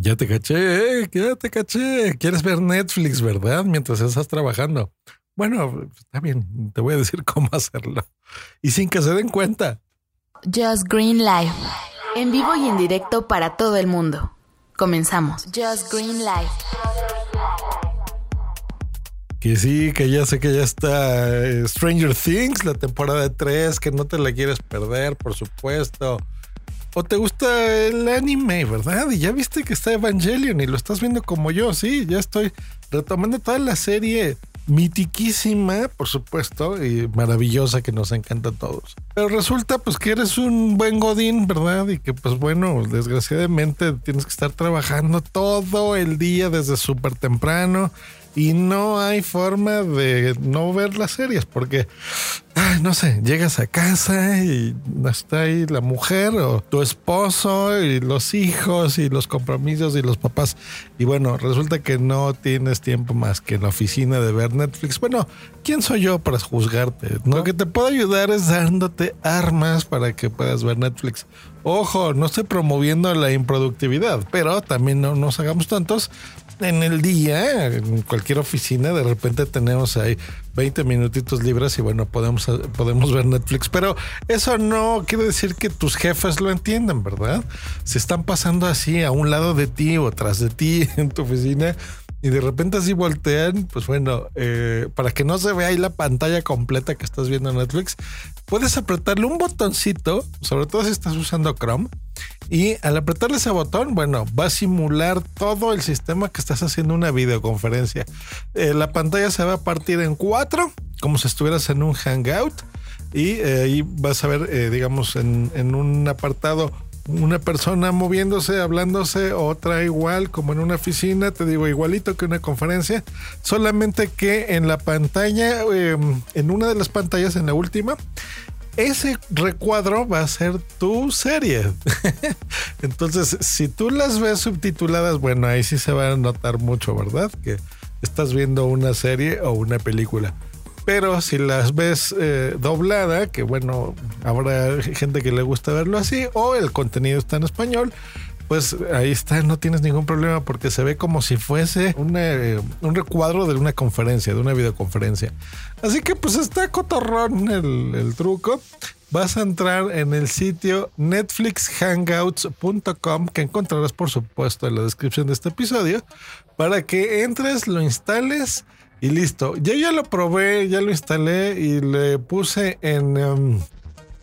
Ya 0.00 0.14
te 0.14 0.28
caché, 0.28 1.08
ya 1.10 1.34
te 1.34 1.50
caché. 1.50 2.16
¿Quieres 2.18 2.44
ver 2.44 2.60
Netflix, 2.60 3.20
verdad? 3.20 3.64
Mientras 3.64 4.00
estás 4.00 4.28
trabajando. 4.28 4.92
Bueno, 5.34 5.88
está 5.96 6.20
bien, 6.20 6.70
te 6.72 6.80
voy 6.80 6.94
a 6.94 6.98
decir 6.98 7.24
cómo 7.26 7.48
hacerlo. 7.50 8.06
Y 8.62 8.70
sin 8.70 8.88
que 8.88 9.02
se 9.02 9.12
den 9.12 9.28
cuenta. 9.28 9.80
Just 10.44 10.84
Green 10.88 11.18
Life. 11.18 11.52
En 12.14 12.30
vivo 12.30 12.54
y 12.54 12.68
en 12.68 12.76
directo 12.76 13.26
para 13.26 13.56
todo 13.56 13.76
el 13.76 13.88
mundo. 13.88 14.32
Comenzamos. 14.76 15.46
Just 15.46 15.92
Green 15.92 16.18
Life. 16.18 16.52
Que 19.40 19.56
sí, 19.56 19.92
que 19.92 20.10
ya 20.10 20.24
sé 20.26 20.38
que 20.38 20.54
ya 20.54 20.62
está 20.62 21.44
eh, 21.44 21.66
Stranger 21.66 22.14
Things, 22.14 22.64
la 22.64 22.74
temporada 22.74 23.32
3, 23.32 23.80
que 23.80 23.90
no 23.90 24.04
te 24.04 24.16
la 24.18 24.32
quieres 24.32 24.60
perder, 24.60 25.16
por 25.16 25.34
supuesto. 25.34 26.18
O 26.94 27.04
te 27.04 27.16
gusta 27.16 27.86
el 27.86 28.08
anime, 28.08 28.64
¿verdad? 28.64 29.10
Y 29.10 29.18
ya 29.18 29.32
viste 29.32 29.62
que 29.62 29.74
está 29.74 29.92
Evangelion 29.92 30.60
y 30.60 30.66
lo 30.66 30.76
estás 30.76 31.00
viendo 31.00 31.22
como 31.22 31.50
yo, 31.50 31.74
sí, 31.74 32.06
ya 32.06 32.18
estoy 32.18 32.52
retomando 32.90 33.38
toda 33.38 33.58
la 33.58 33.76
serie 33.76 34.36
mitiquísima, 34.68 35.88
por 35.88 36.06
supuesto, 36.08 36.82
y 36.84 37.08
maravillosa 37.08 37.82
que 37.82 37.92
nos 37.92 38.12
encanta 38.12 38.50
a 38.50 38.52
todos. 38.52 38.94
Pero 39.14 39.28
resulta 39.28 39.78
pues 39.78 39.98
que 39.98 40.12
eres 40.12 40.38
un 40.38 40.76
buen 40.76 41.00
godín, 41.00 41.46
¿verdad? 41.46 41.88
Y 41.88 41.98
que 41.98 42.14
pues 42.14 42.38
bueno, 42.38 42.82
desgraciadamente 42.86 43.92
tienes 43.92 44.24
que 44.24 44.30
estar 44.30 44.52
trabajando 44.52 45.20
todo 45.20 45.96
el 45.96 46.18
día 46.18 46.50
desde 46.50 46.76
súper 46.76 47.14
temprano 47.14 47.90
y 48.34 48.52
no 48.52 49.00
hay 49.00 49.22
forma 49.22 49.82
de 49.82 50.36
no 50.40 50.72
ver 50.72 50.96
las 50.96 51.12
series 51.12 51.44
porque, 51.46 51.88
no 52.82 52.94
sé, 52.94 53.20
llegas 53.24 53.58
a 53.58 53.66
casa 53.66 54.42
y 54.42 54.74
está 55.08 55.42
ahí 55.42 55.66
la 55.66 55.80
mujer 55.80 56.34
o 56.34 56.60
tu 56.60 56.82
esposo 56.82 57.80
y 57.82 58.00
los 58.00 58.34
hijos 58.34 58.98
y 58.98 59.08
los 59.08 59.26
compromisos 59.26 59.96
y 59.96 60.02
los 60.02 60.16
papás. 60.16 60.56
Y 60.98 61.04
bueno, 61.04 61.36
resulta 61.36 61.80
que 61.80 61.98
no 61.98 62.34
tienes 62.34 62.80
tiempo 62.80 63.14
más 63.14 63.40
que 63.40 63.56
en 63.56 63.62
la 63.62 63.68
oficina 63.68 64.20
de 64.20 64.32
ver 64.32 64.54
Netflix. 64.54 65.00
Bueno, 65.00 65.26
¿quién 65.64 65.82
soy 65.82 66.02
yo 66.02 66.18
para 66.18 66.38
juzgarte? 66.38 67.18
Lo 67.24 67.42
que 67.42 67.54
te 67.54 67.66
puedo 67.66 67.88
ayudar 67.88 68.30
es 68.30 68.48
dándote 68.48 69.14
armas 69.22 69.84
para 69.84 70.14
que 70.14 70.30
puedas 70.30 70.62
ver 70.62 70.78
Netflix. 70.78 71.26
Ojo, 71.70 72.14
no 72.14 72.24
estoy 72.24 72.44
promoviendo 72.44 73.14
la 73.14 73.30
improductividad, 73.30 74.26
pero 74.30 74.62
también 74.62 75.02
no 75.02 75.14
nos 75.14 75.38
hagamos 75.38 75.66
tantos 75.68 76.10
en 76.60 76.82
el 76.82 77.02
día, 77.02 77.66
en 77.66 78.00
cualquier 78.00 78.38
oficina, 78.38 78.94
de 78.94 79.02
repente 79.02 79.44
tenemos 79.44 79.98
ahí 79.98 80.16
20 80.56 80.82
minutitos 80.84 81.42
libres 81.42 81.78
y 81.78 81.82
bueno, 81.82 82.06
podemos, 82.06 82.46
podemos 82.74 83.12
ver 83.12 83.26
Netflix. 83.26 83.68
Pero 83.68 83.96
eso 84.28 84.56
no 84.56 85.04
quiere 85.06 85.24
decir 85.24 85.56
que 85.56 85.68
tus 85.68 85.96
jefes 85.96 86.40
lo 86.40 86.50
entiendan, 86.50 87.02
¿verdad? 87.02 87.44
Se 87.84 87.98
están 87.98 88.24
pasando 88.24 88.66
así 88.66 89.02
a 89.02 89.10
un 89.10 89.30
lado 89.30 89.52
de 89.52 89.66
ti 89.66 89.98
o 89.98 90.10
tras 90.10 90.38
de 90.38 90.48
ti 90.48 90.88
en 90.96 91.10
tu 91.10 91.22
oficina 91.22 91.76
y 92.20 92.30
de 92.30 92.40
repente 92.40 92.78
así 92.78 92.92
voltean, 92.92 93.68
pues 93.72 93.86
bueno, 93.86 94.26
eh, 94.34 94.88
para 94.94 95.10
que 95.10 95.24
no 95.24 95.38
se 95.38 95.52
vea 95.52 95.68
ahí 95.68 95.76
la 95.76 95.90
pantalla 95.90 96.42
completa 96.42 96.96
que 96.96 97.04
estás 97.04 97.28
viendo 97.28 97.50
en 97.50 97.56
Netflix, 97.56 97.96
puedes 98.44 98.76
apretarle 98.76 99.26
un 99.26 99.38
botoncito, 99.38 100.24
sobre 100.40 100.66
todo 100.66 100.84
si 100.84 100.90
estás 100.90 101.14
usando 101.14 101.54
Chrome, 101.54 101.88
y 102.50 102.76
al 102.82 102.96
apretarle 102.96 103.36
ese 103.36 103.50
botón, 103.50 103.94
bueno, 103.94 104.26
va 104.38 104.46
a 104.46 104.50
simular 104.50 105.22
todo 105.22 105.72
el 105.72 105.82
sistema 105.82 106.28
que 106.28 106.40
estás 106.40 106.62
haciendo 106.62 106.94
una 106.94 107.10
videoconferencia. 107.10 108.04
Eh, 108.54 108.74
la 108.74 108.92
pantalla 108.92 109.30
se 109.30 109.44
va 109.44 109.54
a 109.54 109.64
partir 109.64 110.00
en 110.00 110.16
cuatro, 110.16 110.72
como 111.00 111.18
si 111.18 111.28
estuvieras 111.28 111.70
en 111.70 111.82
un 111.82 111.92
hangout, 111.92 112.54
y 113.12 113.32
eh, 113.32 113.62
ahí 113.62 113.84
vas 113.86 114.24
a 114.24 114.28
ver, 114.28 114.70
digamos, 114.70 115.14
en, 115.16 115.50
en 115.54 115.74
un 115.74 116.08
apartado 116.08 116.72
una 117.08 117.38
persona 117.38 117.90
moviéndose, 117.90 118.60
hablándose, 118.60 119.32
otra 119.32 119.82
igual, 119.82 120.30
como 120.30 120.52
en 120.52 120.60
una 120.60 120.74
oficina, 120.74 121.30
te 121.30 121.46
digo, 121.46 121.66
igualito 121.66 122.16
que 122.16 122.26
una 122.26 122.40
conferencia, 122.40 123.02
solamente 123.42 124.08
que 124.08 124.54
en 124.56 124.68
la 124.68 124.78
pantalla, 124.78 125.62
em, 125.62 126.22
en 126.34 126.50
una 126.50 126.68
de 126.68 126.74
las 126.74 126.88
pantallas, 126.88 127.34
en 127.36 127.46
la 127.46 127.54
última, 127.54 127.96
ese 128.76 129.18
recuadro 129.30 130.06
va 130.06 130.20
a 130.20 130.28
ser 130.28 130.58
tu 130.78 131.10
serie. 131.10 131.72
Entonces, 132.82 133.36
si 133.40 133.68
tú 133.68 133.90
las 133.90 134.20
ves 134.20 134.38
subtituladas, 134.38 135.18
bueno, 135.18 135.48
ahí 135.48 135.64
sí 135.64 135.78
se 135.78 135.92
va 135.92 136.12
a 136.12 136.16
notar 136.16 136.58
mucho, 136.58 136.94
¿verdad? 136.94 137.30
Que 137.42 137.56
estás 138.02 138.34
viendo 138.34 138.66
una 138.66 138.94
serie 138.94 139.40
o 139.40 139.50
una 139.50 139.78
película. 139.78 140.34
Pero 140.88 141.20
si 141.20 141.36
las 141.36 141.74
ves 141.74 142.14
eh, 142.18 142.56
doblada, 142.58 143.26
que 143.26 143.42
bueno, 143.42 143.94
habrá 144.24 144.82
gente 144.82 145.20
que 145.20 145.32
le 145.32 145.42
gusta 145.42 145.70
verlo 145.74 145.98
así, 145.98 146.24
o 146.32 146.54
el 146.54 146.72
contenido 146.72 147.18
está 147.18 147.36
en 147.36 147.42
español, 147.42 147.92
pues 148.48 148.74
ahí 148.92 149.12
está, 149.12 149.42
no 149.42 149.58
tienes 149.58 149.82
ningún 149.82 150.06
problema 150.06 150.42
porque 150.44 150.70
se 150.70 150.82
ve 150.82 150.96
como 150.96 151.20
si 151.20 151.36
fuese 151.36 151.94
eh, 152.16 152.62
un 152.80 152.94
recuadro 152.94 153.44
de 153.46 153.54
una 153.54 153.74
conferencia, 153.74 154.32
de 154.34 154.40
una 154.40 154.54
videoconferencia. 154.54 155.34
Así 155.82 156.00
que 156.00 156.16
pues 156.16 156.34
está 156.34 156.72
cotorrón 156.72 157.50
el, 157.50 157.94
el 157.94 158.14
truco. 158.14 158.62
Vas 159.10 159.36
a 159.36 159.42
entrar 159.42 159.92
en 159.92 160.12
el 160.12 160.26
sitio 160.28 160.90
netflixhangouts.com 160.96 163.28
que 163.28 163.42
encontrarás 163.42 163.92
por 163.92 164.10
supuesto 164.10 164.66
en 164.66 164.74
la 164.74 164.82
descripción 164.82 165.26
de 165.26 165.34
este 165.34 165.50
episodio 165.50 166.04
para 166.56 166.82
que 166.82 167.22
entres, 167.22 167.68
lo 167.68 167.80
instales 167.80 168.64
y 169.00 169.10
listo. 169.10 169.56
Yo 169.56 169.74
ya 169.74 169.92
lo 169.92 170.04
probé, 170.04 170.68
ya 170.68 170.80
lo 170.80 170.90
instalé 170.90 171.58
y 171.58 171.80
le 171.80 172.18
puse 172.18 172.78
en 172.82 173.16
em, 173.16 173.60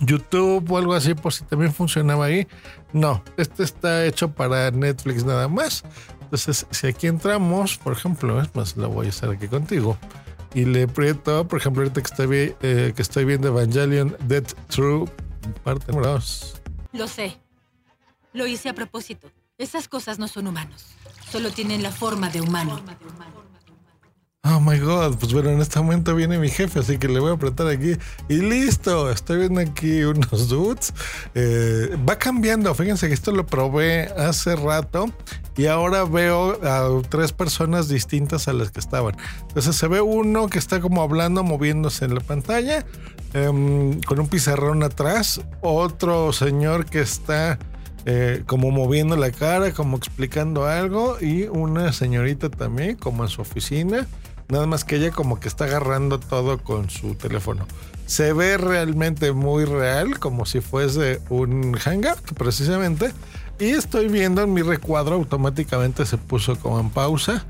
YouTube 0.00 0.70
o 0.70 0.78
algo 0.78 0.94
así 0.94 1.14
por 1.14 1.32
si 1.32 1.44
también 1.44 1.72
funcionaba 1.72 2.26
ahí. 2.26 2.46
No, 2.92 3.22
este 3.36 3.62
está 3.62 4.04
hecho 4.06 4.32
para 4.32 4.70
Netflix 4.70 5.24
nada 5.24 5.48
más. 5.48 5.84
Entonces, 6.22 6.66
si 6.70 6.86
aquí 6.86 7.06
entramos, 7.06 7.76
por 7.78 7.92
ejemplo, 7.92 8.40
es 8.40 8.54
más, 8.54 8.76
lo 8.76 8.88
voy 8.88 9.06
a 9.06 9.08
hacer 9.10 9.30
aquí 9.30 9.48
contigo. 9.48 9.98
Y 10.54 10.64
le 10.64 10.84
aprieto, 10.84 11.46
por 11.46 11.60
ejemplo, 11.60 11.82
ahorita 11.82 12.02
que 12.02 12.06
estoy, 12.06 12.54
eh, 12.62 12.92
que 12.94 13.02
estoy 13.02 13.24
viendo 13.24 13.48
Evangelion 13.48 14.16
Dead 14.26 14.44
True, 14.68 15.08
parte 15.64 15.92
2. 15.92 16.62
Lo 16.92 17.06
sé. 17.06 17.38
Lo 18.32 18.46
hice 18.46 18.68
a 18.68 18.74
propósito. 18.74 19.30
Esas 19.58 19.88
cosas 19.88 20.18
no 20.18 20.28
son 20.28 20.46
humanos. 20.46 20.86
Solo 21.30 21.50
tienen 21.50 21.82
la 21.82 21.90
forma 21.90 22.30
de 22.30 22.40
humano. 22.40 22.80
Oh 24.42 24.58
my 24.58 24.78
god, 24.78 25.18
pues 25.18 25.34
bueno, 25.34 25.50
en 25.50 25.60
este 25.60 25.78
momento 25.80 26.14
viene 26.14 26.38
mi 26.38 26.48
jefe, 26.48 26.78
así 26.78 26.96
que 26.96 27.08
le 27.08 27.20
voy 27.20 27.30
a 27.30 27.34
apretar 27.34 27.68
aquí 27.68 27.92
y 28.30 28.36
listo. 28.36 29.10
Estoy 29.10 29.40
viendo 29.40 29.60
aquí 29.60 30.02
unos 30.02 30.48
dudes. 30.48 30.94
Eh, 31.34 31.94
va 32.08 32.16
cambiando, 32.16 32.74
fíjense 32.74 33.08
que 33.08 33.12
esto 33.12 33.32
lo 33.32 33.44
probé 33.44 34.04
hace 34.16 34.56
rato 34.56 35.12
y 35.58 35.66
ahora 35.66 36.04
veo 36.04 36.58
a 36.64 36.88
tres 37.10 37.32
personas 37.32 37.88
distintas 37.90 38.48
a 38.48 38.54
las 38.54 38.70
que 38.70 38.80
estaban. 38.80 39.14
Entonces 39.42 39.76
se 39.76 39.86
ve 39.88 40.00
uno 40.00 40.48
que 40.48 40.58
está 40.58 40.80
como 40.80 41.02
hablando, 41.02 41.44
moviéndose 41.44 42.06
en 42.06 42.14
la 42.14 42.20
pantalla, 42.20 42.86
em, 43.34 44.00
con 44.00 44.20
un 44.20 44.28
pizarrón 44.28 44.82
atrás, 44.82 45.42
otro 45.60 46.32
señor 46.32 46.86
que 46.86 47.00
está 47.00 47.58
eh, 48.06 48.42
como 48.46 48.70
moviendo 48.70 49.16
la 49.16 49.30
cara, 49.30 49.72
como 49.72 49.98
explicando 49.98 50.66
algo, 50.66 51.18
y 51.20 51.44
una 51.44 51.92
señorita 51.92 52.48
también, 52.48 52.96
como 52.96 53.24
en 53.24 53.28
su 53.28 53.42
oficina. 53.42 54.06
Nada 54.50 54.66
más 54.66 54.84
que 54.84 54.96
ella 54.96 55.10
como 55.10 55.38
que 55.38 55.48
está 55.48 55.64
agarrando 55.64 56.18
todo 56.18 56.58
con 56.58 56.90
su 56.90 57.14
teléfono. 57.14 57.66
Se 58.06 58.32
ve 58.32 58.56
realmente 58.56 59.32
muy 59.32 59.64
real, 59.64 60.18
como 60.18 60.44
si 60.44 60.60
fuese 60.60 61.20
un 61.28 61.74
hangout, 61.74 62.34
precisamente. 62.34 63.12
Y 63.60 63.70
estoy 63.70 64.08
viendo 64.08 64.42
en 64.42 64.52
mi 64.52 64.62
recuadro, 64.62 65.14
automáticamente 65.14 66.04
se 66.06 66.18
puso 66.18 66.58
como 66.58 66.80
en 66.80 66.90
pausa 66.90 67.44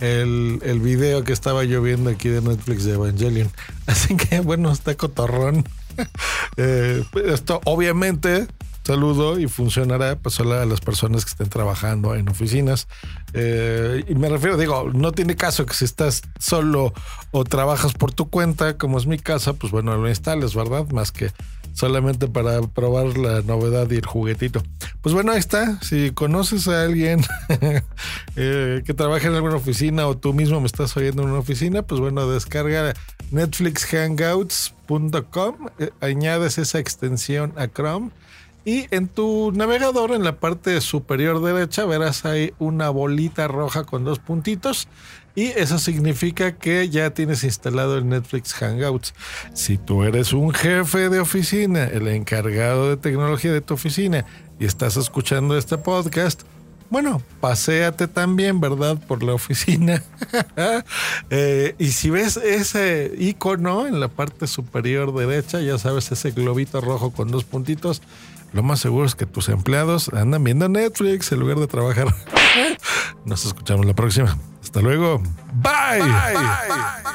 el, 0.00 0.60
el 0.62 0.80
video 0.80 1.24
que 1.24 1.32
estaba 1.32 1.64
yo 1.64 1.82
viendo 1.82 2.10
aquí 2.10 2.28
de 2.28 2.40
Netflix 2.40 2.84
de 2.84 2.94
Evangelion. 2.94 3.50
Así 3.86 4.16
que 4.16 4.40
bueno, 4.40 4.72
está 4.72 4.94
cotorrón. 4.94 5.64
Eh, 6.56 7.04
esto 7.26 7.60
obviamente 7.64 8.48
saludo 8.88 9.38
y 9.38 9.46
funcionará 9.48 10.16
pues 10.16 10.36
solo 10.36 10.54
a 10.54 10.64
las 10.64 10.80
personas 10.80 11.26
que 11.26 11.32
estén 11.32 11.50
trabajando 11.50 12.14
en 12.14 12.26
oficinas. 12.30 12.88
Eh, 13.34 14.02
y 14.08 14.14
me 14.14 14.30
refiero, 14.30 14.56
digo, 14.56 14.90
no 14.94 15.12
tiene 15.12 15.36
caso 15.36 15.66
que 15.66 15.74
si 15.74 15.84
estás 15.84 16.22
solo 16.38 16.94
o 17.30 17.44
trabajas 17.44 17.92
por 17.92 18.14
tu 18.14 18.30
cuenta, 18.30 18.78
como 18.78 18.96
es 18.96 19.06
mi 19.06 19.18
casa, 19.18 19.52
pues 19.52 19.70
bueno, 19.72 19.94
lo 19.98 20.08
instales, 20.08 20.54
¿verdad? 20.54 20.86
Más 20.90 21.12
que 21.12 21.32
solamente 21.74 22.28
para 22.28 22.62
probar 22.62 23.18
la 23.18 23.42
novedad 23.42 23.90
y 23.90 23.96
el 23.96 24.06
juguetito. 24.06 24.62
Pues 25.02 25.14
bueno, 25.14 25.32
ahí 25.32 25.38
está. 25.38 25.78
Si 25.82 26.12
conoces 26.12 26.66
a 26.66 26.84
alguien 26.84 27.20
eh, 28.36 28.82
que 28.86 28.94
trabaja 28.94 29.28
en 29.28 29.34
alguna 29.34 29.56
oficina 29.56 30.06
o 30.06 30.16
tú 30.16 30.32
mismo 30.32 30.62
me 30.62 30.66
estás 30.66 30.96
oyendo 30.96 31.24
en 31.24 31.28
una 31.28 31.40
oficina, 31.40 31.82
pues 31.82 32.00
bueno, 32.00 32.26
descarga 32.26 32.94
netflixhangouts.com, 33.32 35.54
eh, 35.78 35.90
añades 36.00 36.56
esa 36.56 36.78
extensión 36.78 37.52
a 37.56 37.68
Chrome 37.68 38.12
y 38.68 38.86
en 38.90 39.08
tu 39.08 39.50
navegador, 39.50 40.12
en 40.12 40.24
la 40.24 40.40
parte 40.40 40.82
superior 40.82 41.42
derecha, 41.42 41.86
verás 41.86 42.26
ahí 42.26 42.52
una 42.58 42.90
bolita 42.90 43.48
roja 43.48 43.84
con 43.84 44.04
dos 44.04 44.18
puntitos. 44.18 44.88
Y 45.34 45.46
eso 45.46 45.78
significa 45.78 46.52
que 46.52 46.90
ya 46.90 47.14
tienes 47.14 47.44
instalado 47.44 47.96
el 47.96 48.06
Netflix 48.06 48.52
Hangouts. 48.52 49.14
Si 49.54 49.78
tú 49.78 50.04
eres 50.04 50.34
un 50.34 50.52
jefe 50.52 51.08
de 51.08 51.18
oficina, 51.18 51.84
el 51.84 52.08
encargado 52.08 52.90
de 52.90 52.98
tecnología 52.98 53.54
de 53.54 53.62
tu 53.62 53.72
oficina, 53.72 54.26
y 54.60 54.66
estás 54.66 54.98
escuchando 54.98 55.56
este 55.56 55.78
podcast, 55.78 56.42
bueno, 56.90 57.22
paséate 57.40 58.08
también, 58.08 58.60
¿verdad? 58.60 58.98
Por 59.06 59.22
la 59.22 59.34
oficina. 59.34 60.02
Eh, 61.30 61.74
y 61.78 61.88
si 61.92 62.10
ves 62.10 62.36
ese 62.36 63.12
icono 63.18 63.86
en 63.86 64.00
la 64.00 64.08
parte 64.08 64.46
superior 64.46 65.14
derecha, 65.14 65.60
ya 65.60 65.78
sabes, 65.78 66.10
ese 66.10 66.30
globito 66.30 66.80
rojo 66.80 67.10
con 67.10 67.30
dos 67.30 67.44
puntitos, 67.44 68.02
lo 68.52 68.62
más 68.62 68.80
seguro 68.80 69.06
es 69.06 69.14
que 69.14 69.26
tus 69.26 69.48
empleados 69.48 70.08
andan 70.12 70.42
viendo 70.44 70.68
Netflix 70.68 71.32
en 71.32 71.40
lugar 71.40 71.58
de 71.58 71.66
trabajar. 71.66 72.14
Nos 73.24 73.44
escuchamos 73.44 73.84
la 73.84 73.94
próxima. 73.94 74.38
Hasta 74.62 74.80
luego. 74.80 75.22
Bye. 75.62 77.14